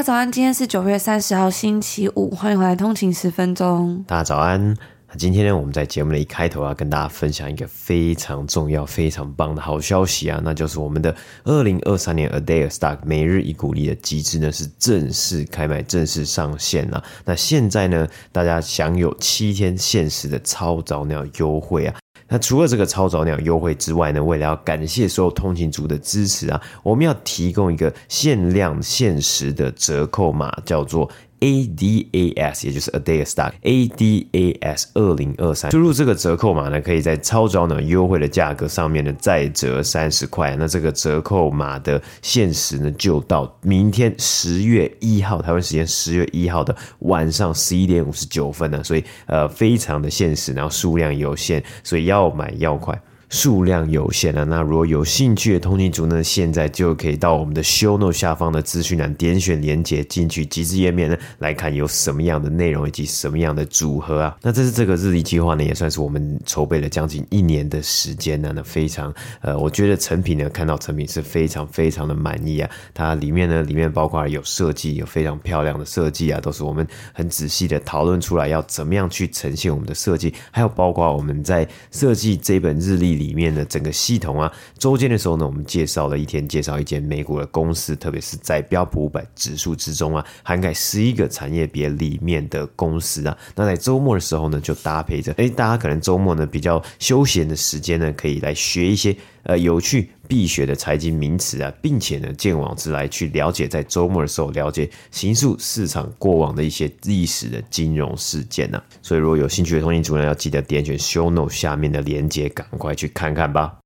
[0.00, 4.02] 家早安，今天是九月三十号，星期五，欢迎回来通勤十分钟。
[4.08, 4.74] 大家早安。
[5.18, 17.04] 今天呢，我们在节目的一开头要跟大家分享一个非常重要、非常棒的好消息啊，那就是我们的二零二三年 A Day Stock 每日一股利的机制呢是正式开卖、正式上线了。
[17.26, 21.94] 那现在呢，大家享有七天限时的超早鸟优惠啊。
[22.30, 31.10] 那除了这个超早鸟优惠之外呢，为了要感谢所有通勤族的支持啊，我们要提供一个限量限时的折扣码，叫做。
[31.40, 40.54] ADAS，也就是 A Day a Stock ADAS 二零二三，输入这个折扣码呢，可以在超早鸟优惠的价格上面呢再折三十块。
[40.56, 53.00] 那这个折扣码的限时呢，就到明天十月一号，台湾时间十月一号的晚上十一点五十九分呢，所以呃非常的限时，然后数量有限，所以要买要快。
[53.30, 64.36] 数量有限了，那如果有兴趣的通勤族呢，现在就可以到我们的 show note 下方的资讯栏点选连结进去集资页面呢，来看有什么样的内容以及什么样的组合啊。
[64.42, 72.68] 那这是这个日历计划呢，也算是我们筹备了将近一年的时间呢，那非常呃，我觉得成品呢，看到成品是非常非常的满意啊。
[72.92, 93.36] 它里面呢，里面包括有设计，有非常漂亮的设计啊，都是我们很仔细的讨论出来要怎么样去呈现我们的设计，还有包括我们在设计这本日历里面的整个系统啊，周间的时候呢，我们介绍了一天，介绍一间美股的公司，特别是在标普五百指数之中啊，涵盖十一个产业别里面的公司啊。
[93.54, 108.84] 那在周末的时候呢，就搭配着，哎，大家可能周末呢比较休闲的时间呢，可以来学一些呃有趣必学的财经名词啊，并且呢，见往知来去了解，在周末的时候了解行数市场过往的一些历史的金融事件呢、啊。
[109.02, 113.79] 所以如果有兴趣的通勤族呢，要记得点选 Show Note 下面的链接，赶快去看看吧。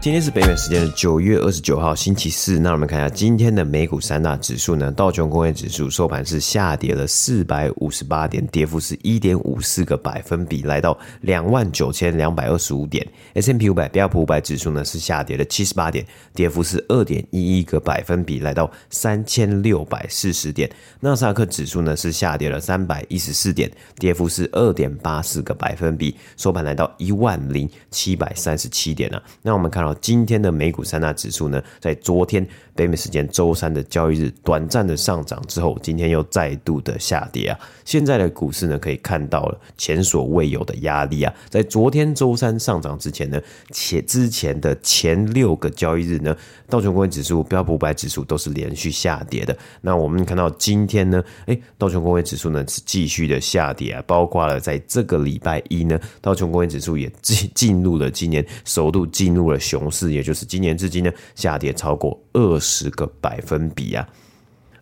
[0.00, 4.92] 今天是北美时间的九月二十九号星期四，那我们看一下今天的美股三大指数呢。
[4.92, 13.04] 道琼工业指数收盘是下跌了四百五十八点，跌幅是一点五四个百分比，来到两万九千两百二十五点。
[13.34, 20.70] S&P 五百标普五百指数呢是下跌了七十八点，跌幅是二点一一个百分比，来到三千六百四十点。
[21.00, 29.20] 纳斯达克指数呢是下跌了三百一十四点，跌幅是二点八四个百分比，收盘来到一万零七百三十七点了。
[29.42, 29.88] 那我们看到。
[30.00, 32.46] 今天的美股三大指数呢，在昨天
[32.78, 37.58] 北美时间周三的交易日短暂的上涨之后，今天又再度的下跌啊。
[37.84, 41.34] 现在的股市呢，可以看到了前所未有的压力啊。
[41.48, 46.36] 在昨天周三上涨之前呢，且之前的前六个交易日呢，
[46.68, 49.56] 道琼工业指数、标普五百指数都是连续下跌的。
[49.80, 64.08] 那我们看到今天呢，诶，道琼工业指数呢是继续的下跌啊，包括了在这个礼拜一呢，道琼工业指数也进进入了今年首度进入了熊市，也就是今年至今呢下跌超过二十个百分比啊。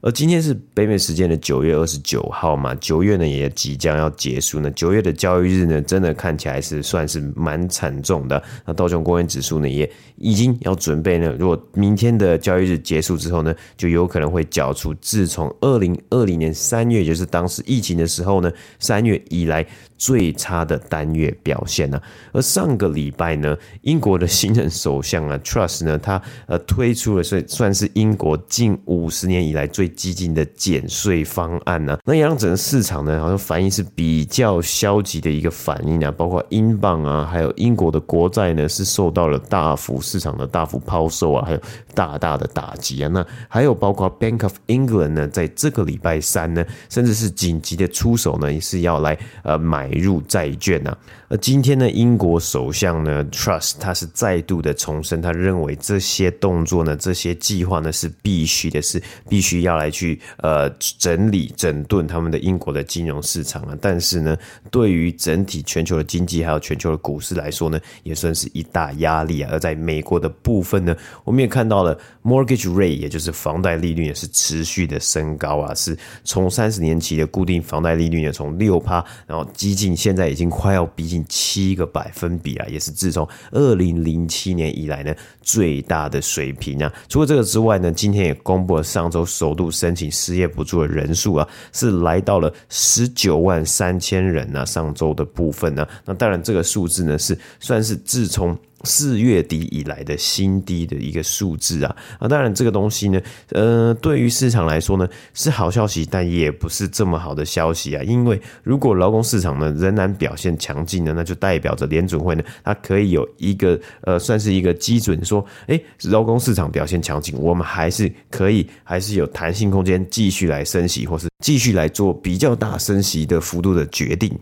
[0.02, 4.70] 而今天是北美时间的九月二十九号嘛，九月呢也即将要结束呢。
[4.72, 8.40] 九月的交易日呢，真的看起来是算是蛮惨重的。
[8.64, 19.66] 那道琼工业指数呢，也已经要准备呢，如果明天的交易日结束之后呢，就有可能会缴出自从二零二零年三月，也就是当时疫情的时候呢，三月以来
[19.96, 22.00] 最差的单月表现呢。
[22.32, 41.60] 而上个礼拜呢，英国的新任首相啊，Truss 呢，他呃推出了算算是英国近五十年以来最激进的减税方案呢、啊，那也让整个市场呢好像反应是比较消极的一个反应啊，包括英镑啊，还有英国的国债呢是受到了大幅市场的大幅抛售啊，还有
[41.94, 43.08] 大大的打击啊。
[43.12, 50.96] 那还有包括 Bank of England 呢，在这个礼拜三呢，甚至是紧急的出手呢，也是要来呃买入债券、啊。
[51.28, 60.68] 而今天呢，英国首相呢，Trust 他是再度的重申，他认为这些动作呢，这些计划呢是必须的，是必须要来去呃
[60.98, 63.76] 整理整顿他们的英国的金融市场啊。
[63.80, 64.36] 但是呢，
[64.70, 69.50] 对于整体全球的经济还有全球的股市来说呢，也算是一大压力啊。
[69.52, 81.24] 而在美国的部分呢，我们也看到了 mortgage rate，也就是房贷利率也是持续的升高啊，是从三十年期的固定房贷利率呢，从六趴，然后激进现在已经快要逼近。
[81.28, 85.14] 七个百分比啊，也是自从二零零七年以来呢
[85.46, 86.92] 最大的水平啊。
[87.08, 94.64] 除了这个之外呢，今天也公布了上周首度申请失业补助的人数啊，是来到了十九万三千人啊。
[94.64, 98.58] 上周的部分呢，那当然这个数字呢是算是自从。
[98.86, 108.02] 四月底以来的新低的一个数字啊啊，当然这个东西呢，呃，对于市场来说呢是好消息，但也不是这么好的消息啊。
[108.04, 124.38] 因为如果劳工市场呢仍然表现强劲呢，那就代表着联准会呢它可以有一个呃算是一个基准，说，诶，劳工市场表现强劲，我们还是可以还是有弹性空间继续来升息，或是继续来做比较大升息的幅度的决定。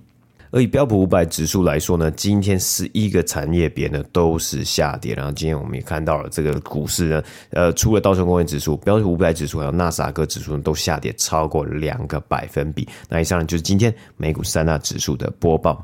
[0.54, 5.12] 而以标普五百指数来说呢，今天十一个产业别呢都是下跌。
[5.12, 12.88] 然后今天我们也看到了这个股市呢，呃，除了道琼工业指数、标普五百指数还有纳斯达克指数呢，都下跌超过两个百分比。
[13.08, 15.82] 那以上呢就是今天美股三大指数的播报。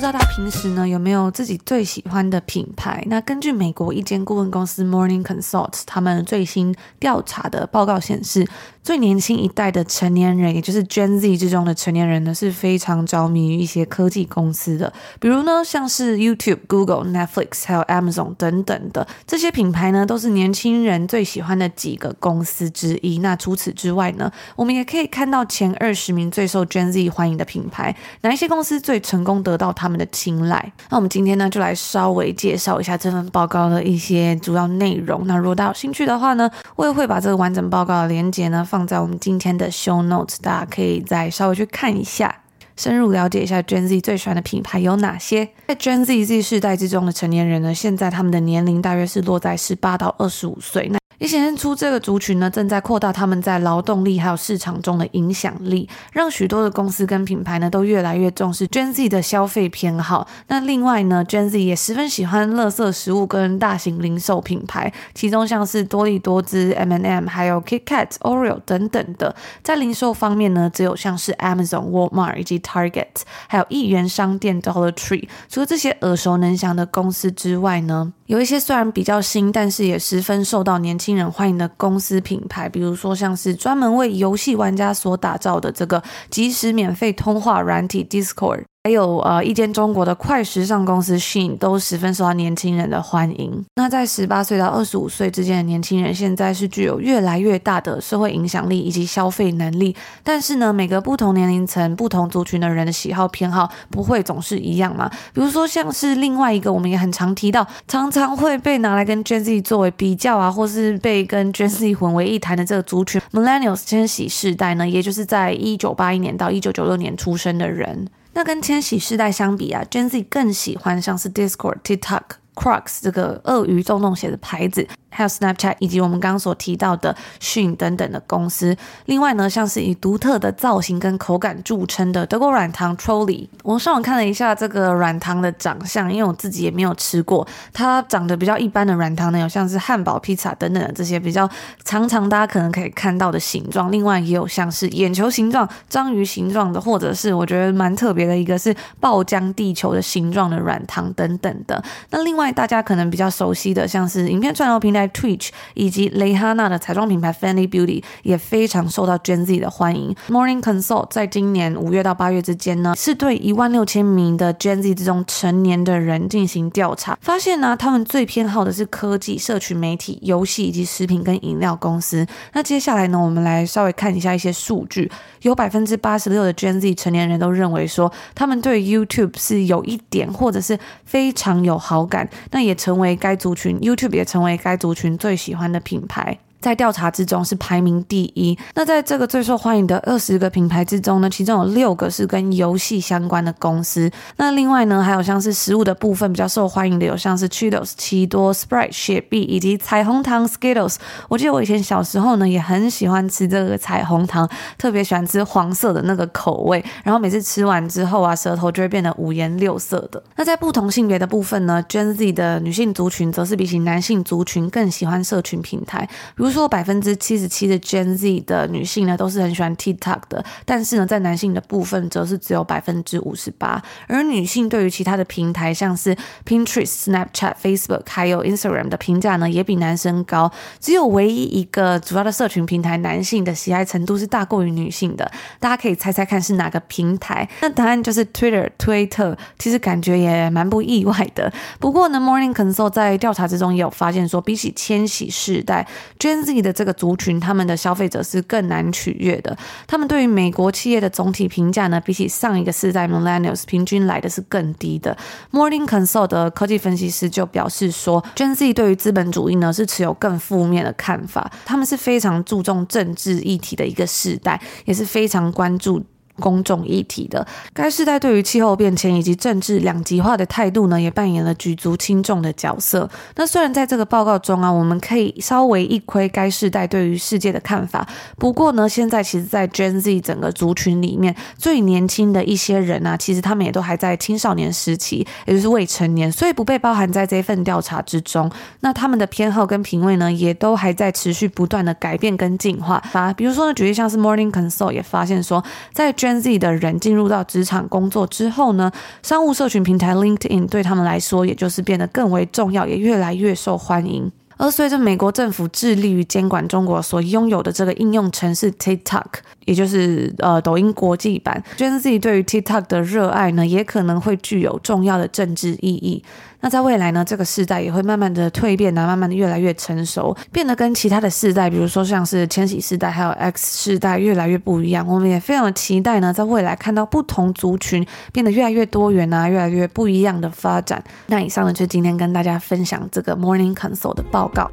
[0.00, 3.04] 不知道大家平时呢有没有自己最喜欢的品牌？
[3.08, 8.48] 那根据美国一间顾问公司 Morning Consult 他们最新调查的报告显示，
[8.82, 23.18] 最年轻一代的成年人，也就是 Gen Z 之中的成年人呢，是非常着迷于一些科技公司的，比如呢像是 YouTube、Google、Netflix 还有 Amazon 等等的这些品牌呢，都是年轻人最喜欢的几个公司之一。
[23.18, 30.72] 那除此之外呢，我们也可以看到前二十名最受 Gen Z 欢迎的品牌，哪一些公司最成功得到他们的青睐。
[30.88, 35.26] 那我们今天呢，就来稍微介绍一下这份报告的一些主要内容。
[35.26, 42.34] 那如果大家有兴趣的话呢，我也会把这个完整报告的连接呢放在我们今天的 show notes，大家可以再稍微去看一下，
[42.76, 45.48] 深入了解一下 Gen Z 最喜欢的品牌有哪些。
[45.66, 50.88] 在 Gen Z Z 世代之中的成年人呢，现在他们的年龄大约是落在十八到二十五岁。
[50.92, 60.26] 那也显现出这个族群呢，正在扩大他们在劳动力还有市场中的影响力，让许多的公司跟品牌呢都越来越重视 Gen Z 的消费偏好。
[60.48, 69.36] 那另外呢，Gen Z 也十分喜欢乐色食物跟大型零售品牌，其中像是多利多滋、M&M 还有 KitKat、Oreo 等等的。
[69.62, 73.04] 在零售方面呢，只有像是 Amazon、Walmart 以及 Target，
[73.46, 75.28] 还有一元商店 Dollar Tree。
[75.50, 88.62] 除了这些耳熟能详的公司之外呢，有一些虽然比较新，但是也十分受到年轻令人欢迎的公司品牌，比如说像是专门为游戏玩家所打造的这个即时免费通话软体 Discord。
[88.82, 93.62] 还有呃，一间中国的快时尚公司迅都十分受到年轻人的欢迎。
[93.74, 99.94] 那在十八岁到二十五岁之间的年轻人，现在是具有越来越大的社会影响力以及消费能力。
[100.24, 105.10] 但是呢，每个不同年龄层、不同族群的人的喜好偏好不会总是一样嘛。
[105.34, 118.08] 比如说，像是另外一个我们也很常提到，常常会被拿来跟 Gen Z 作为比较啊，或是被跟 Gen Z 混为一谈的这个族群 Millennials 千禧世代呢，也就是在一九八一年到一九九六年出生的人。
[118.32, 122.22] 那跟千禧世代相比啊，Gen Z 更喜欢像是 Discord、TikTok、
[122.54, 124.86] Crocs 这个鳄鱼洞洞鞋的牌子。
[125.10, 128.76] 还有 Snapchat 以及我们刚刚所提到的 Shein 等等的公司。
[129.06, 133.48] 另外呢，像是以独特的造型跟口感著称的德国软糖 trolly。
[133.62, 137.46] 我上网看了一下这个软糖的长相，因为我自己也没有吃过。
[137.72, 141.48] 它长得比较一般的软糖呢，有像是汉堡、披萨等等的这些比较
[141.84, 143.90] 长长，大家可能可以看到的形状。
[143.90, 151.82] 另外也有像是眼球形状、章鱼形状的，或者是我觉得蛮特别的一个是爆浆地球的形状的软糖等等的。
[152.10, 154.99] 那另外大家可能比较熟悉的，像是影片串流平台。
[155.00, 160.14] 在 Twitch 以及蕾哈娜的彩妆品牌 Fenty Beauty 也非常受到 Gen Z 的欢迎。
[160.28, 172.26] Morning Consult 在今年五月到八月之间呢，是对一万六千名的 Gen Z 之中成年的人进行调查，发现呢、他们最偏好的是科技、社群媒体、游戏以及食品跟饮料公司。
[172.52, 175.10] 那接下来呢，我们来稍微看一下一些数据。
[175.42, 182.28] 有百分之八十六的 Gen Z 成年人都认为说，他们对 YouTube 是有一点或者是非常有好感。
[182.50, 186.36] 那也成为该族群 YouTube 也成为该族族群最喜欢的品牌。
[186.60, 188.56] 在调查之中是排名第一。
[188.74, 194.10] 那在这个最受欢迎的二十个品牌之中呢，其中有六个是跟游戏相关的公司。
[194.36, 200.96] 那另外呢，还有像是食物的部分比较受欢迎的，有像是 Cheetos、奇多、Sprite、雪碧以及彩虹糖 Skittles。
[201.28, 206.84] 我记得我以前小时候呢，也很喜欢吃这个彩虹糖，特别喜欢吃黄色的那个口味。
[207.02, 210.22] 然后每次吃完之后啊，舌头就会变得五颜六色的。
[210.36, 223.82] 那在不同性别的部分呢，Gen Z 的女性族群则是比起男性族群更喜欢社群平台，如说百分之七十七的 Gen Z 的女性呢，都是很喜欢 TikTok 的，但是呢，在男性的部分则是只有百分之五十八。
[224.06, 230.50] 而女性对于其他的平台，像是 Pinterest、Snapchat、Facebook 还有 Instagram 的评价呢，也比男生高。
[230.80, 235.30] 只有唯一一个主要的社群平台，男性的喜爱程度是大过于女性的。
[235.58, 237.48] 大家可以猜猜看是哪个平台？
[237.60, 239.36] 那答案就是 Twitter，推特。
[239.58, 241.52] 其实感觉也蛮不意外的。
[241.78, 245.86] 不过呢，Morning Consult 在调查之中也有发现说，比起千禧世代
[246.18, 249.56] ，Gen Gen Z 的这个族群，他们的消费者是更难取悦的。
[249.86, 255.16] 他们对于美国企业的总体评价呢，比起上一个世代 Millennials 平均来的是更低的。
[255.52, 261.50] Morning Consult 的科技分析师就表示说，Gen Z 对于资本主义呢是持有更负面的看法。
[261.64, 266.02] 他们是非常注重政治议题的一个世代，也是非常关注。
[266.40, 273.08] 公众议题的该世代对于气候变迁以及政治两极化的态度呢，也扮演了举足轻重的角色。
[273.36, 278.06] 那虽然在这个报告中啊，我们可以稍微一窥该世代对于世界的看法，
[278.38, 288.50] 不过呢，现在其实，在 Gen Z 整个族群里面，最年轻的一些人啊，其实他们也都还在青少年时期，也就是未成年，所以不被包含在这份调查之中。
[288.80, 293.02] 那他们的偏好跟品味呢，也都还在持续不断的改变跟进化。
[293.12, 304.30] 啊，比如说呢，举例像是 Morning Consult 也发现说，在 Gen Gen Z 的人进入到职场工作之后呢，商务社群平台 LinkedIn 对他们来说，也就是变得更为重要，也越来越受欢迎。
[304.56, 309.24] 而随着美国政府致力于监管中国所拥有的这个应用程式 TikTok，
[309.70, 316.24] 也就是呃抖音国际版，Gen Z 对于 TikTok 的热爱呢，也可能会具有重要的政治意义。
[316.62, 325.06] 那在未来呢，这个世代也会慢慢的蜕变啊，慢慢的越来越成熟，变得跟其他的世代，比如说像是千禧世代还有 X 世代越来越不一样。
[325.06, 331.00] 我们也非常的期待呢，在未来看到不同族群变得越来越多元啊，越来越不一样的发展。
[331.28, 334.68] 那以上呢，就是今天跟大家分享这个 Morning Consult 的报告。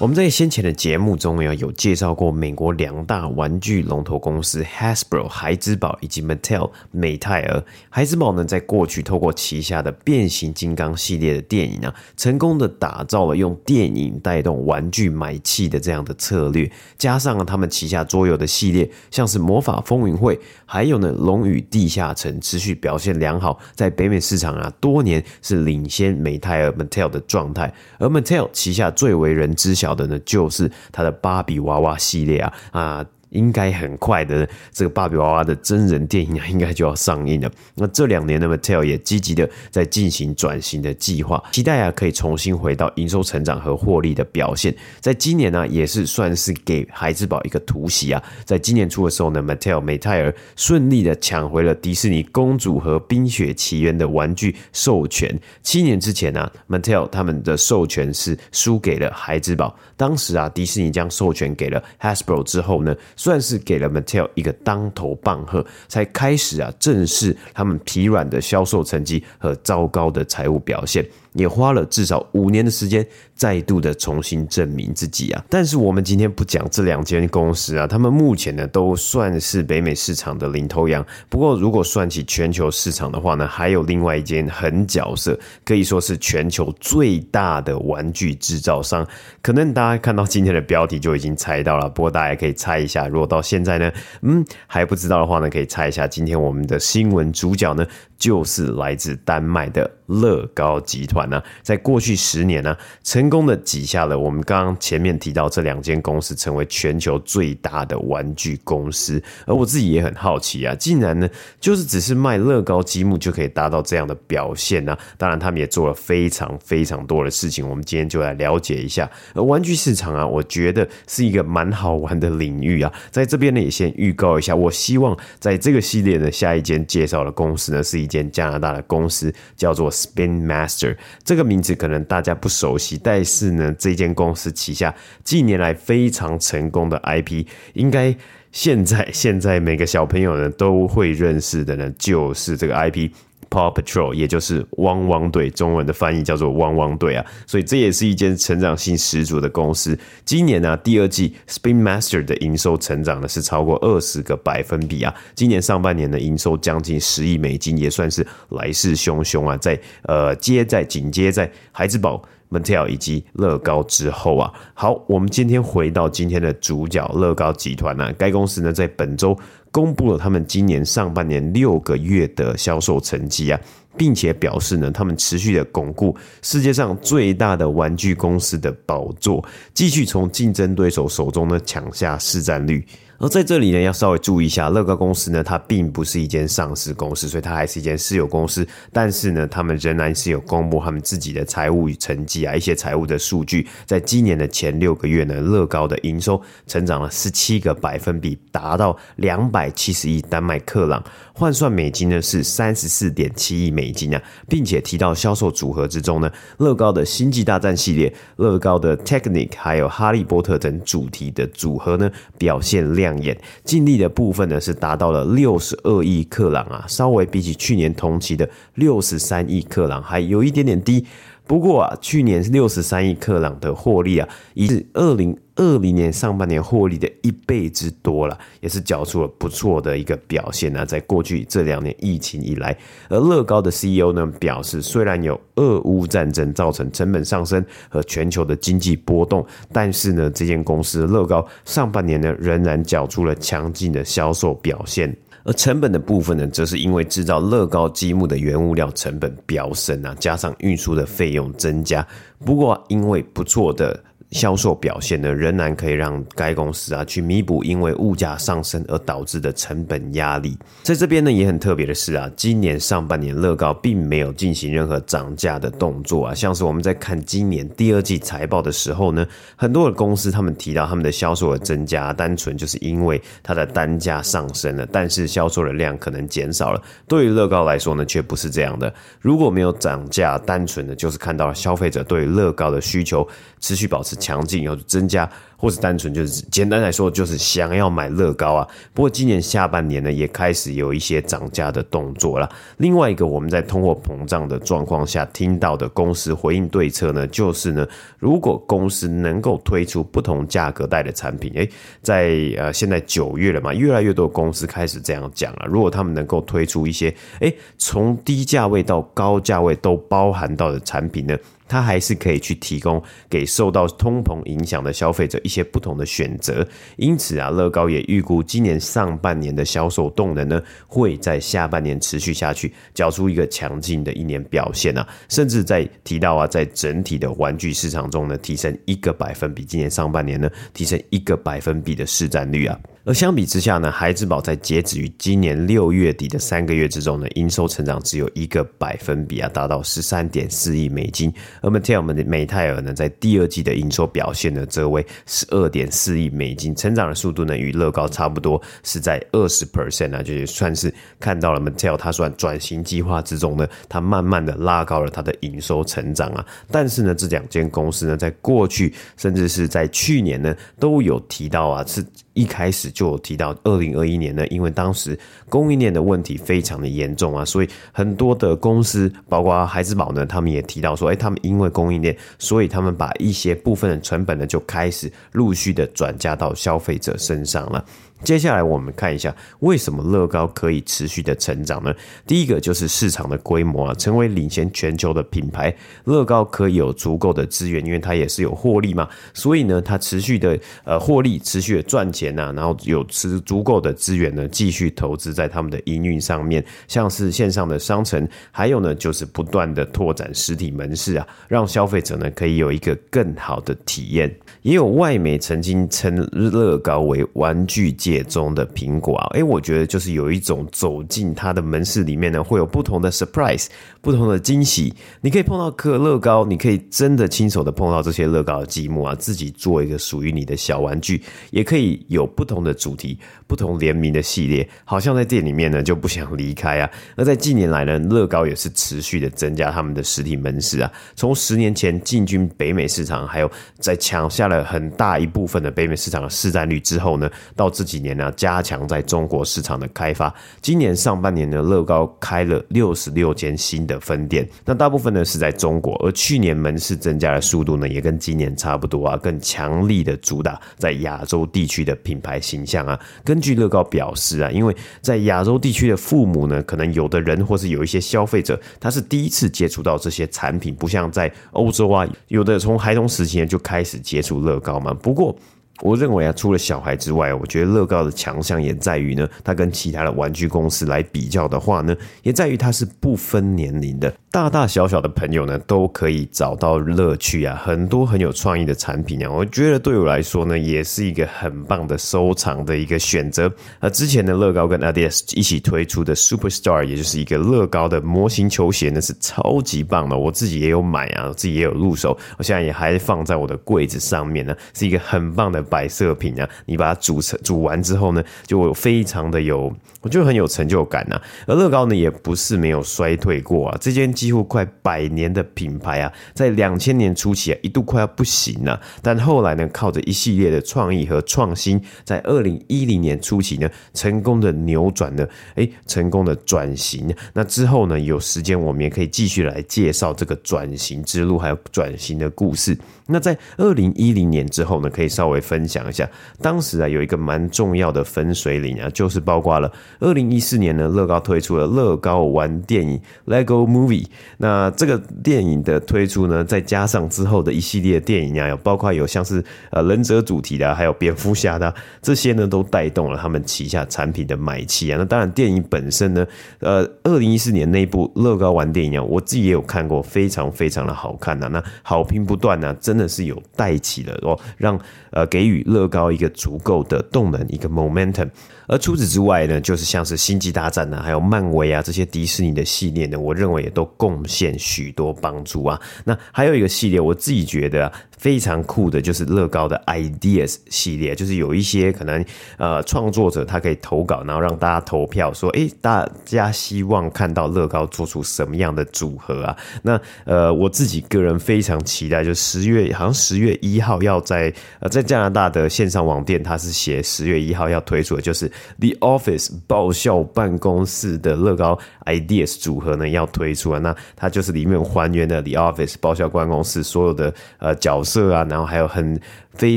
[0.00, 7.60] 我们在先前的节目中呀，有介绍过美国两大玩具龙头公司 Hasbro 孩之宝以及 Mattel 美泰尔。
[7.90, 29.87] 孩之宝呢，在过去透过旗下的变形金刚系列的电影啊，成功的打造了用电影带动玩具买气的这样的策略，加上了他们旗下桌游的系列，像是魔法风云会，还有呢龙与地下城，持续表现良好，在北美市场啊多年是领先美泰尔 Mattel 的状态，而 Mattel 旗下最为人知晓。
[29.94, 33.04] 的呢，就是它的芭比娃娃系列啊啊。
[33.30, 37.50] 应该很快的，这个芭比娃娃的真人电影，应该就要上映了。
[37.74, 44.74] 那这两年呢，Mattel 也积极的在进行转型的计划，期待啊可以重新回到营收成长和获利的表现。
[45.00, 48.22] 在今年呢，也是算是给孩之宝一个突袭啊。
[48.44, 55.38] 在今年初的时候呢，Mattel 美泰尔顺利的抢回了迪士尼公主和冰雪奇缘的玩具授权。
[55.62, 59.76] 七年之前呢，Mattel 他们的授权是输给了孩之宝。
[59.96, 71.04] 当时啊，迪士尼将授权给了 Hasbro 之后呢，算是给了 Mattel 一个当头棒喝，才开始啊正视他们疲软的销售成绩和糟糕的财务表现。
[71.38, 75.44] 也花了至少五年的时间，再度的重新证明自己啊！
[75.48, 81.06] 但是我们今天不讲这两间公司啊，他们目前呢都算是北美市场的领头羊。
[81.28, 89.06] 不过如果算起全球市场的话呢，还有另外一间狠角色，可以说是全球最大的玩具制造商。
[89.40, 93.92] 可能大家看到今天的标题就已经猜到了，不过大家可以猜一下，如果到现在呢，
[94.22, 97.86] 嗯，还不知道的话呢，可以猜一下，今天我们的新闻主角呢，
[98.18, 109.22] 就是来自丹麦的乐高集团呢，在过去十年呢，成功的挤下了我们刚刚前面提到这两间公司，成为全球最大的玩具公司。
[109.46, 111.28] 而我自己也很好奇啊，竟然呢，
[111.60, 114.96] 就是只是卖乐高积木就可以达到这样的表现呢？
[115.16, 117.68] 当然，他们也做了非常非常多的事情。
[117.68, 119.10] 我们今天就来了解一下。
[119.34, 122.92] 而玩具市场啊，我觉得是一个蛮好玩的领域啊。
[123.10, 130.96] 在这边呢，也先预告一下，我希望在这个系列的下一间介绍的公司呢，是一间加拿大的公司，叫做 Spin Master。
[131.24, 138.16] 这个名字可能大家不熟悉，但是呢，这间公司旗下近年来非常成功的 IP，应该
[138.52, 143.10] 现在现在每个小朋友呢都会认识的呢，就是这个 IP。
[143.50, 147.24] Paw Patrol，也就是汪汪队，中文的翻译叫做汪汪队啊。
[147.46, 149.98] 所以这也是一间成长性十足的公司。
[150.24, 155.14] 今年呢、第二季 Spin Master 的营收成长呢是超过二十个百分比啊。
[155.34, 159.56] 今年上半年的营收将近十亿美金，也算是来势汹汹啊。
[159.56, 162.22] 在呃接在紧接在孩之宝。
[162.50, 169.38] Mattel 以及乐高之后啊，好，我们今天回到今天的主角乐高集团呢、啊，该公司呢在本周
[169.70, 173.60] 公布了他们今年上半年六个月的销售成绩啊，
[173.96, 179.44] 并且表示呢，他们持续的巩固世界上最大的玩具公司的宝座，
[179.74, 182.84] 继续从竞争对手手中呢抢下市占率。
[183.20, 188.64] 而在这里呢，要稍微注意一下，乐高公司呢，它并不是一间上市公司，所以它还是一间私有公司。
[188.92, 193.66] 但是呢，他们仍然是有公布他们自己的财务与成绩啊，一些财务的数据。
[193.84, 212.08] 在今年的前六个月呢，乐高的营收成长了十七个百分比，达到两百七十亿丹麦克朗，换算美金呢是三十四点七亿美金啊，并且提到销售组合之中呢，乐高的星际大战系列、乐高的 Technic 还有哈利波特等主题的组合呢，
[212.38, 213.07] 表现亮。
[213.08, 221.04] 亮眼，净利的部分呢是达到了六十二亿克朗啊，稍微比起去年同期的六十三亿克朗还有一点点低。
[221.46, 230.84] 不过啊，去年六十三亿克朗的获利啊，已是二零二零年上半年获利的一倍之多了，也是缴出了不错的一个表现啊。
[230.84, 232.76] 在过去这两年疫情以来，
[233.08, 245.14] 而乐高的 CEO 呢表示，虽然有俄乌战争造成成本上升和全球的经济波动，但是呢，这间公司乐高上半年呢仍然缴出了强劲的销售表现。
[245.42, 252.06] 而成本的部分呢，则是因为制造乐高积木的原物料成本飙升啊，加上运输的费用增加。
[252.44, 254.04] 不过，因为不错的。
[254.32, 260.56] 销售表现呢，仍然可以让该公司啊去弥补因为物价上升而导致的成本压力。
[260.82, 266.34] 在这边呢，也很特别的是啊，今年上半年乐高并没有进行任何涨价的动作啊。
[266.34, 276.82] 像是我们在看今年第二季财报的时候呢，很多的公司他们提到他们的销售额增加，单纯就是因为它的单价上升了，但是销售的量可能减少了。
[277.06, 278.92] 对于乐高来说呢，却不是这样的。
[279.20, 283.26] 如果没有涨价，单纯的就是看到了消费者对乐高的需求
[283.58, 285.28] 持续保持强劲，然后增加。
[285.60, 288.64] 或是单纯就是简单来说，就是想要买乐高啊。
[288.94, 292.48] 不过今年下半年呢，也开始有一些涨价的动作了。
[292.76, 297.84] 另外一个，我们在通货膨胀的状况下听到的公司回应对策呢，就是呢，
[298.20, 301.68] 如果公司能够推出不同价格带的产品，诶，
[302.02, 305.66] 在呃现在九月了嘛，越来越多公司开始这样讲了。
[305.68, 311.36] 如果他们能够推出一些，诶，从低价位到高价位都包含到的产品呢，
[311.68, 316.66] 它还是可以去提供给受到通膨影响的消费者一些不同的选择。
[316.96, 325.06] 因此啊，乐高也预估今年上半年的销售动能呢，会在下半年持续下去，交出一个强劲的一年表现啊。
[325.28, 332.78] 甚至在提到啊，在整体的玩具市场中呢，提升一个百分比，今年上半年呢，提升一个百分比的市占率啊。
[333.08, 341.32] 而相比之下呢，孩之宝在截止于今年六月底的三个月之中呢，营收成长只有一个百分比啊，达到十三点四亿美金。
[341.62, 356.44] 而 Mattel 的美泰尔呢，在第二季的营收表现呢，则为十二点四亿美金，成长的速度呢，与乐高差不多，是在二十 percent 啊，就也算是看到了 Mattel 它算转型计划之中呢，它慢慢的拉高了它的营收成长啊。
[356.70, 362.04] 但是呢，这两间公司呢，在过去甚至是在去年呢，都有提到啊，是。
[362.38, 377.84] 一开始就有提到，二零二一年呢，因为当时供应链的问题非常的严重啊，所以很多的公司，包括孩之宝呢，他们也提到说，哎，他们因为供应链，所以他们把一些部分的成本呢，就开始陆续的转嫁到消费者身上了。
[378.24, 381.94] 接下来我们看一下为什么乐高可以持续的成长呢？
[382.26, 404.34] 第一个就是市场的规模啊，成为领先全球的品牌，乐高可以有足够的资源，因为它也是有获利嘛，所以呢，它持续的呃获利，持续的赚钱呐，然后有持足够的资源呢，继续投资在他们的营运上面，像是线上的商城，还有呢就是不断的拓展实体门市啊，让消费者呢可以有一个更好的体验。
[404.68, 413.68] 也有外媒曾经称乐高为玩具界中的苹果啊，诶，我觉得就是有一种走进它的门市里面呢，会有不同的 surprise，
[414.02, 414.92] 不同的惊喜。
[415.22, 426.90] 你可以碰到颗乐高，你可以真的亲手的碰到这些乐高的积木啊，自己做一个属于你的小玩具，也可以有不同的主题、不同联名的系列，好像在店里面呢就不想离开啊。
[427.16, 430.92] 而在近年来呢，乐高也是持续的增加他们的实体门市啊。
[431.16, 440.32] 从十年前进军北美市场，还有在抢下来很大一部分的北美市场的市占率之后呢，到这几年呢，加强在中国市场的开发。
[440.60, 452.98] 今年上半年呢，乐高开了六十六间新的分店，那大部分呢是在中国，而去年门市增加的速度呢，也跟今年差不多啊，更强力的主打在亚洲地区的品牌形象啊。
[453.24, 464.94] 根据乐高表示啊，因为在亚洲地区的父母呢，可能有的人或是有一些消费者，他是第一次接触到这些产品，不像在欧洲啊，有的从孩童时期就开始接触乐高吗。
[464.94, 465.34] 不过，
[465.82, 474.12] 我认为啊，除了小孩之外，我觉得乐高的强项也在于呢，它跟其他的玩具公司来比较的话呢，也在于它是不分年龄的。
[474.30, 477.58] 大大小小的朋友呢，都可以找到乐趣啊！
[477.64, 483.50] 很多很有创意的产品啊，我觉得对我来说呢，也是一个很棒的收藏的一个选择。
[483.80, 490.16] 而之前的乐高跟 Adidas 一起推出的 Superstar，也就是一个乐高的模型球鞋呢，是超级棒的。
[490.16, 496.48] 我自己也有买啊，我自己也有入手，我现在也还放在我的柜子上面呢，是一个很棒的摆设品啊。
[496.66, 501.22] 你把它组成组完之后呢，就非常的有，我觉得很有成就感啊。
[501.46, 504.08] 而乐高呢，也不是没有衰退过啊，这件。
[504.18, 508.80] 几乎快百年的品牌啊，在两千年初期啊，一度快要不行了。
[509.00, 517.14] 但后来呢，靠着一系列的创意和创新，在二零一零年初期呢，成功的扭转了，哎，成功的转型。
[517.32, 522.76] 那之后呢，有时间我们也可以继续来介绍这个转型之路，还有转型的故事。
[523.10, 526.08] 那在二零一零年之后呢，可以稍微分享一下，
[526.42, 534.06] 当时啊，有一个蛮重要的分水岭啊，就是包括了二零一四年呢，乐高推出了乐高玩电影 Lego Movie。
[534.36, 544.98] 那这个电影的推出呢，再加上之后的一系列电影啊，有包括有像是呃忍者主题的，还有蝙蝠侠的这些呢，都带动了他们旗下产品的买气啊。
[544.98, 546.26] 那当然，电影本身呢，
[546.60, 551.48] 呃，二零一四年那部乐高玩电影啊，我自己也有看过，非常非常的好看呐。
[551.50, 554.76] 那好评不断呐，真真的是有带起了哦，让
[555.12, 558.28] 呃给予乐高一个足够的动能，一个 momentum。
[558.68, 565.80] 而除此之外呢，就是像是星际大战啊，还有漫威啊这些迪士尼的系列呢，我认为也都贡献许多帮助啊。
[566.04, 567.92] 那还有一个系列，我自己觉得啊。
[568.18, 572.24] 非常酷的，就是乐高的 Ideas 系列，就是有一些可能
[572.56, 579.56] 呃创作者他可以投稿，然后让大家投票说，诶，大家希望看到乐高做出什么样的组合啊？
[579.82, 598.02] 那呃我自己个人非常期待，就十月好像十月一号要在呃在加拿大的线上网店，它是写十月一号要推出的，就是 The Office 爆笑办公室的乐高 Ideas 组合呢要推出啊，那它就是里面还原了 The Office 爆笑办公室所有的呃角。
[598.08, 599.20] 色啊，然后还有很
[599.58, 599.76] 非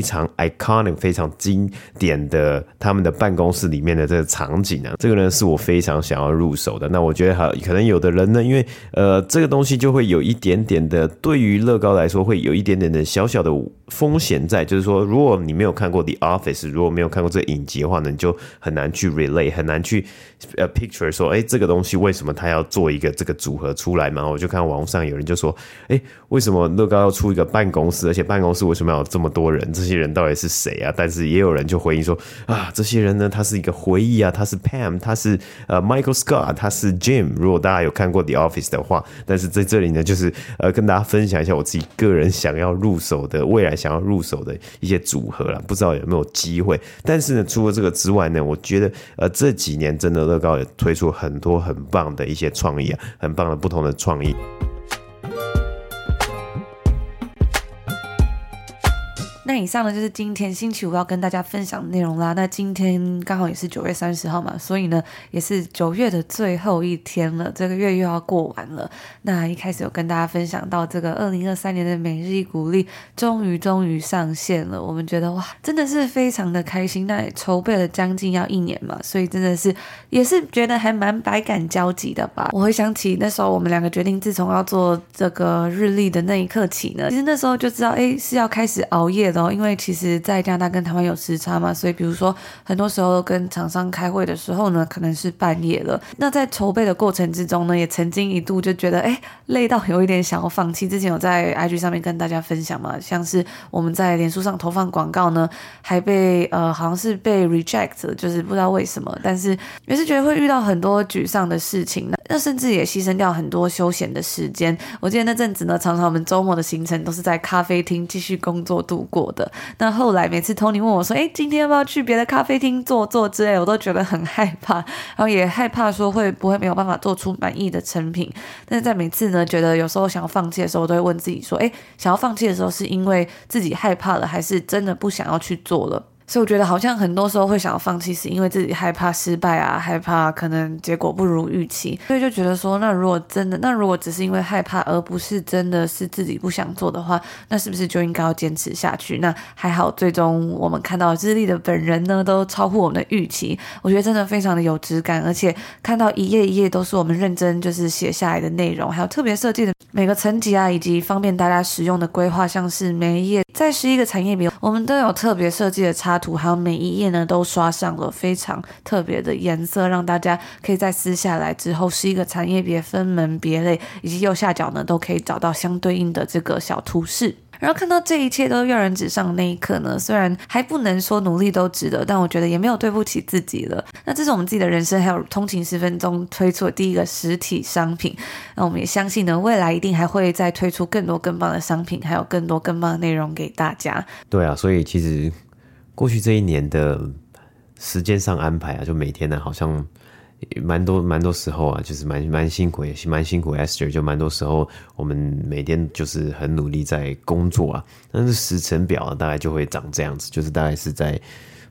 [0.00, 6.88] 常 iconic、非常经典的他们的办公室里面的这个场景啊，这个呢是我非常想要入手的。
[6.88, 13.50] 那我觉得哈，可能有的人呢，因为呃这个东西就会有一点点的，对于乐高来说会有一点点的小小的
[13.88, 20.06] 风险在，就是说如果你没有看过 The Office，如果没有看过这个影集的话呢，你就很难去 relay，很难去
[20.56, 24.28] 呃 picture 说，哎，这个东西为什么他要做一个这个组合出来嘛？
[24.28, 25.54] 我就看网上有人就说，
[25.88, 29.71] 哎，为什么乐高要出一个办公室，而且办公室为什么要有这么多人？
[29.72, 30.92] 这些人到底是谁啊？
[30.96, 37.30] 但是也有人就回应说啊，这些人呢，他是一个回忆啊，他是 Pam，他是呃 Michael Scott，他是 Jim。
[37.36, 46.80] 如果大家有看过 The Office 的话，但是在这里呢，就是呃跟大家分享一下我自己个人想要入手的，未来想要入手的一些组合啦，不知道有没有机会。
[47.02, 54.34] 但是呢，除了这个之外呢，我觉得呃这几年真的乐高也推出很多很棒的一些创意啊，很棒的不同的创意。
[59.52, 62.32] 那以上呢，就是今天星期五要跟大家分享的内容啦。
[62.32, 68.90] 那今天刚好也是九月三十号嘛，所以呢，也是九月的最后一天了，这个月又要过完了。
[69.20, 74.82] 那一开始有跟大家分享到这个二零二三年的每日一鼓励，终于终于上线了。
[74.82, 77.06] 我们觉得哇，真的是非常的开心。
[77.06, 79.74] 那也筹备了将近要一年嘛，所以真的是
[80.08, 82.48] 也是觉得还蛮百感交集的吧。
[82.52, 89.42] 我会想起那时候我们两个决定，自从要做这个日历的那一刻起呢，其实那时候就知道，哎，是要开始熬夜的。
[89.52, 92.34] 因为其实，在加拿大跟台湾有时差嘛，所以比如说，
[92.64, 96.00] 很多时候跟厂商开会的时候呢，可能是半夜了。
[96.16, 100.88] 那在筹备的过程之中呢，也曾经一度就觉得，哎，累到有一点想要放弃。
[100.88, 105.48] 之前有在 IG 上面跟大家分享嘛，像是我们在脸书上投放广告呢，
[105.82, 112.10] 还被呃，好像是被 reject，就是不知道为什么，但是也是觉得会遇到很多沮丧的事情。
[112.32, 114.76] 那甚至也牺牲掉很多休闲的时间。
[115.00, 119.52] 我记得那阵子呢，常常我们周末的行程都是在咖啡厅继续工作度过的。
[119.76, 124.76] 那后来每次 Tony 问我说：“诶，今天要不要去别的咖啡厅坐坐之类？”我都觉得很害怕，
[125.14, 128.32] 然后也害怕说会不会没有办法做出满意的成品。
[128.66, 149.18] 但是在每次呢，觉得有时候想要放弃的时候，我都会问自己说：“诶，想要放弃的时候是因为自己害怕了，还是真的不想要去做了？”所以我觉得好像很多时候会想要放弃，是因为自己害怕失败啊，害怕可能结果不如预期，所以就觉得说，那如果真的，那如果只是因为害怕，而不是真的是自己不想做的话，那是不是就应该要坚持下去？
[149.18, 166.18] 那还好，最终我们看到日历的本人呢，都超乎我们的预期，我觉得真的非常的有质感，而且看到一页一页都是我们认真就是写下来的内容，还有特别设计的每个层级啊，以及方便大家使用的规划，像是每一页在十一个产业别，我们都有特别设计的插。
[166.18, 177.34] 图还有每一页呢，都刷上了非常特别的颜色，让大家可以在撕下来之后，十一个产业别分门别类，以及右下角呢，都可以找到相对应的这个小图示。
[177.62, 183.84] 然后看到这一切都跃然纸上的那一刻呢，虽然还不能说努力都值得，但我觉得也没有对不起自己了。
[184.04, 188.16] 那这是我们自己的人生，还有通勤十分钟推出的第一个实体商品。
[188.56, 194.04] 那我们也相信呢，未来一定还会再推出更多更棒的商品，还有更多更棒的内容给大家。
[194.28, 195.32] 对啊，所以其实。
[195.94, 196.98] 过去这一年的
[197.78, 199.86] 时间上安排啊，就每天呢，好像
[200.62, 203.54] 蛮多蛮多时候啊，就是蛮蛮辛苦，也蛮辛苦。
[203.56, 211.20] Esther 就蛮多时候，我们每天就是很努力在工作啊，但是时程表啊，大概就会长这样子，就是大概是在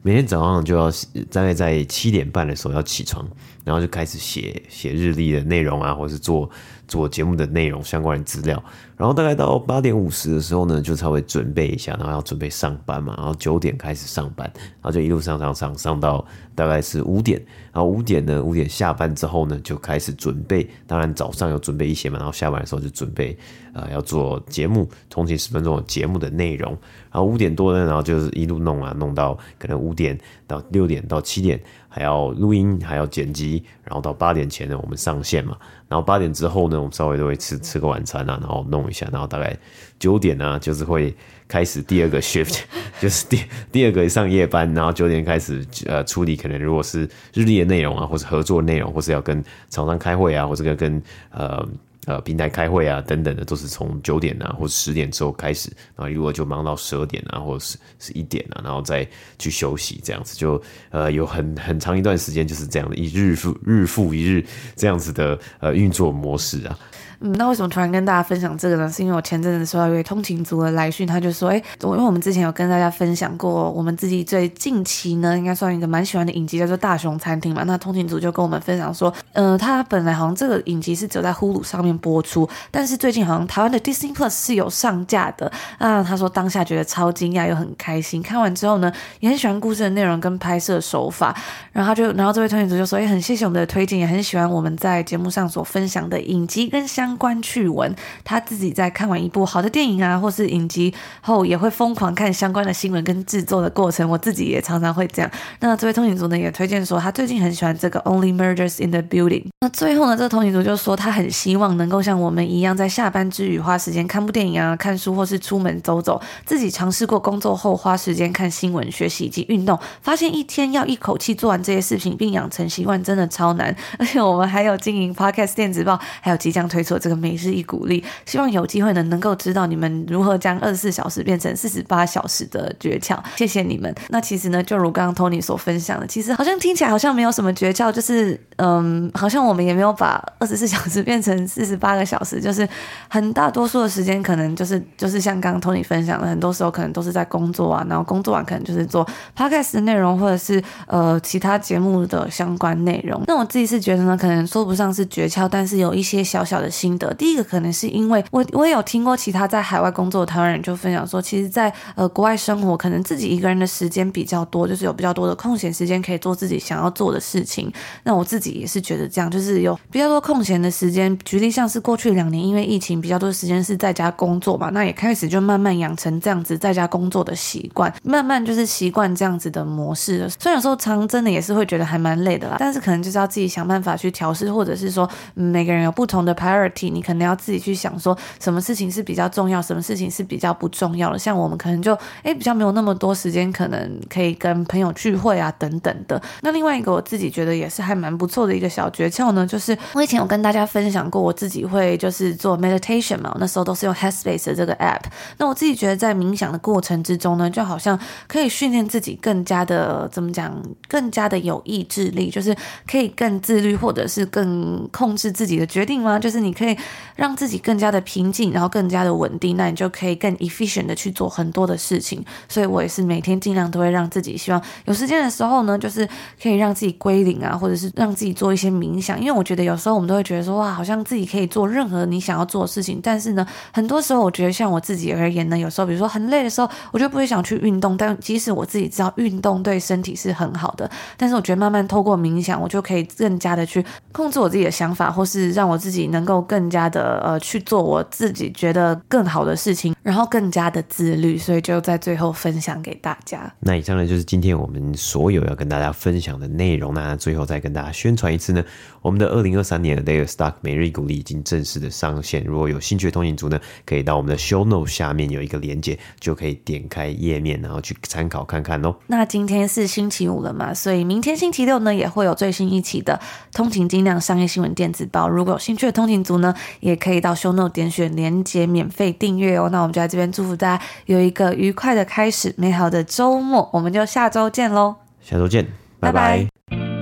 [0.02, 0.92] 每天早上就要
[1.30, 3.28] 大概在七点半的时候要起床，
[3.64, 6.50] 然后就开始写写日历的内容啊，或是做。
[6.88, 8.62] 做节目的内容相关的资料，
[8.98, 23.38] 然后大概到八点五十的时候呢，就稍微准备一下，然后要准备上班嘛，然后九点开始上班，然后就一路上上上上到大概是五点，然后五点呢，五点下班之后呢，就开始准备，当然早上有准备一些嘛，然后下班的时候就准备
[23.74, 26.72] 呃要做节目，通勤十分钟节目的内容，
[27.10, 31.58] 然后五点多呢，然后就是一路弄啊，弄到可能五点到六点到七点。
[31.94, 35.58] 还要录音，还要剪辑，然后到八点前呢，我们上线嘛。
[35.90, 39.54] 然后八点之后呢，我们稍微都会吃吃个晚餐啊，然后弄一下，然后大概
[40.00, 41.14] 九点呢，就是会
[41.50, 42.62] 开始第二个 shift，
[43.02, 47.02] 就是第第二个上夜班，然后九点开始呃处理可能如果是
[47.34, 51.68] 日历的内容啊，或是合作内容，或是要跟厂商开会啊，或者跟跟呃。
[52.08, 64.44] 呃，平台开会啊，等等的，都是从九点啊，或者十点之后开始，然后如果就忙到十二点啊，或者是是一点啊，然后再去休息，这样子就呃有很很长一段时间就是这样的，一日复日复一日
[64.76, 66.78] 这样子的呃运作模式啊。
[67.24, 68.92] 嗯，那为什么突然跟大家分享这个呢？
[68.92, 77.62] 是因为我前阵子收到一位通勤族的来讯，他就说：“哎，我因为我们之前有跟大家分享过，我们自己最近期呢，应该算一个蛮喜欢的影集，叫做《大熊餐厅》嘛。
[77.64, 85.52] 那通勤族就跟我们分享说，呃，他本来好像这个影集是只有在 Hulu 上面播出，但是最近好像台湾的 Disney Plus 是有上架的。
[85.78, 91.36] 啊，他说当下觉得超惊讶又很开心，看完之后呢，也很喜欢故事的内容跟拍摄手法。
[91.72, 104.08] 然后他就，然后这位通勤族就说：，也，很谢谢我们的推荐，也很喜欢我们在节目上所分享的影集跟相。”相关趣闻，他自己在看完一部好的电影啊，或是影集后，也会疯狂看相关的新闻跟制作的过程。
[104.10, 105.30] 我自己也常常会这样。
[105.60, 109.44] 那这位通勤族呢，也推荐说，他最近很喜欢这个《Only Murders in the Building》。
[109.60, 116.22] 那最后呢，这个通勤族就说，他很希望能够像我们一样，在下班之余花时间看部电影啊、看书，或是出门走走。
[116.46, 123.76] 自己尝试过工作后花时间看新闻、学习以及运动，发现一天要一口气做完这些事情，并养成习惯，真的超难。
[124.00, 127.02] 而且我们还有经营 Podcast 电子报，还有即将推出的。
[127.02, 133.18] 这个每日一鼓励，希望有机会呢，能够知道你们如何将二十四小时变成四十八小时的诀窍。
[133.36, 133.92] 谢谢你们。
[134.10, 142.68] 那其实呢，就如刚刚 Tony 所分享的，其实好像听起来好像没有什么诀窍，就是嗯，好像我们也没有把二十四小时变成四十八个小时，就是
[143.10, 149.04] 很大多数的时间可能就是就是像刚刚 Tony 分享的，很多时候可能都是在工作啊，然后工作完可能就是做
[149.36, 153.24] Podcast 的内容，或者是呃其他节目的相关内容。
[153.26, 156.92] 那我自己是觉得呢，可能说不上是诀窍，但是有一些小小的心。
[156.98, 167.72] 得，第一个可能是因为我我也有听过其他在海外工作的台湾人就分享说，其实在，在呃国外生活，可能自己一个人的时间比较多，就是有比较多的空闲时间可以做自己想要做的事情。
[168.04, 171.18] 那我自己也是觉得这样，就是有比较多空闲的时间。
[171.20, 180.30] 举例像像是过去两年因为疫情比较多时间是在家工作嘛，那也开始就慢慢养成这样子在家工作的习惯，慢慢就是习惯这样子的模式了。
[180.40, 191.20] 虽然说常真的也是会觉得还蛮累的啦，但是可能就是要自己想办法去调试，或者是说，每个人有不同的 priority，你可能要自己去想说什么事情是比较重要，什么事情是比较不重要的。
[191.20, 196.20] 像我们可能就诶比较没有那么多时间，可能可以跟朋友聚会啊等等的。
[196.42, 205.02] 那另外一个我自己觉得也是还蛮不错的一个小诀窍呢，就是我以前有跟大家分享过，我自己己会就是做 meditation 嘛，那时候都是用 Headspace 的这个 app。
[205.38, 210.56] 那我自己觉得在冥想的过程之中呢，就好像可以训练自己更加的怎么讲，
[210.88, 212.56] 更加的有意志力，就是
[212.90, 216.18] 可以更自律，或者是更控制自己的决定吗？
[216.18, 216.78] 就是你可以
[217.16, 222.24] 让自己更加的平静，然后更加的稳定，那你就可以更 efficient 的去做很多的事情。
[222.48, 226.08] 所以我也是每天尽量都会让自己希望有时间的时候呢，就是
[226.42, 253.52] 可以让自己归零啊，或者是让自己做一些冥想，因为我觉得有时候我们都会觉得说哇，好像自己可以以做任何你想要做的事情，但是呢，很多时候我觉得像我自己而言呢，有时候比如说很累的时候，我就不会想去运动，但即使我自己知道运动对身体是很好的，但是我觉得慢慢透过冥想，我就可以更加的去控制我自己的想法，或是让我自己能够更加的呃去做我自己觉得更好的事情，然后更加的自律，所以就在最后分享给大家。
[253.60, 256.94] 那以上呢，就是今天我们所有要跟大家分享的内容。
[256.94, 258.64] 那最后再跟大家宣传一次呢，
[259.02, 262.44] 我们的二零二三年的 Daily Stock 每日一股已经正式的上线。
[262.44, 268.96] 如果有兴趣的通勤族呢，可以到我们的 Show Note 下面有一个连接，就可以点开页面，然后去参考看看哦。
[269.08, 273.20] 那今天是星期五了嘛，所以明天星期六呢，也会有最新一期的
[273.54, 275.30] 通勤精量商业新闻电子报。
[275.30, 279.70] 如果有兴趣的通勤族呢，也可以到 Show Note 点选连接免费订阅哦。
[279.72, 283.70] 那我们就在这边祝福大家有一个愉快的开始，美好的周末。
[283.72, 284.96] 我们就下周见喽！
[285.22, 285.66] 下周见，
[286.00, 286.48] 拜拜。
[286.68, 287.01] 拜拜。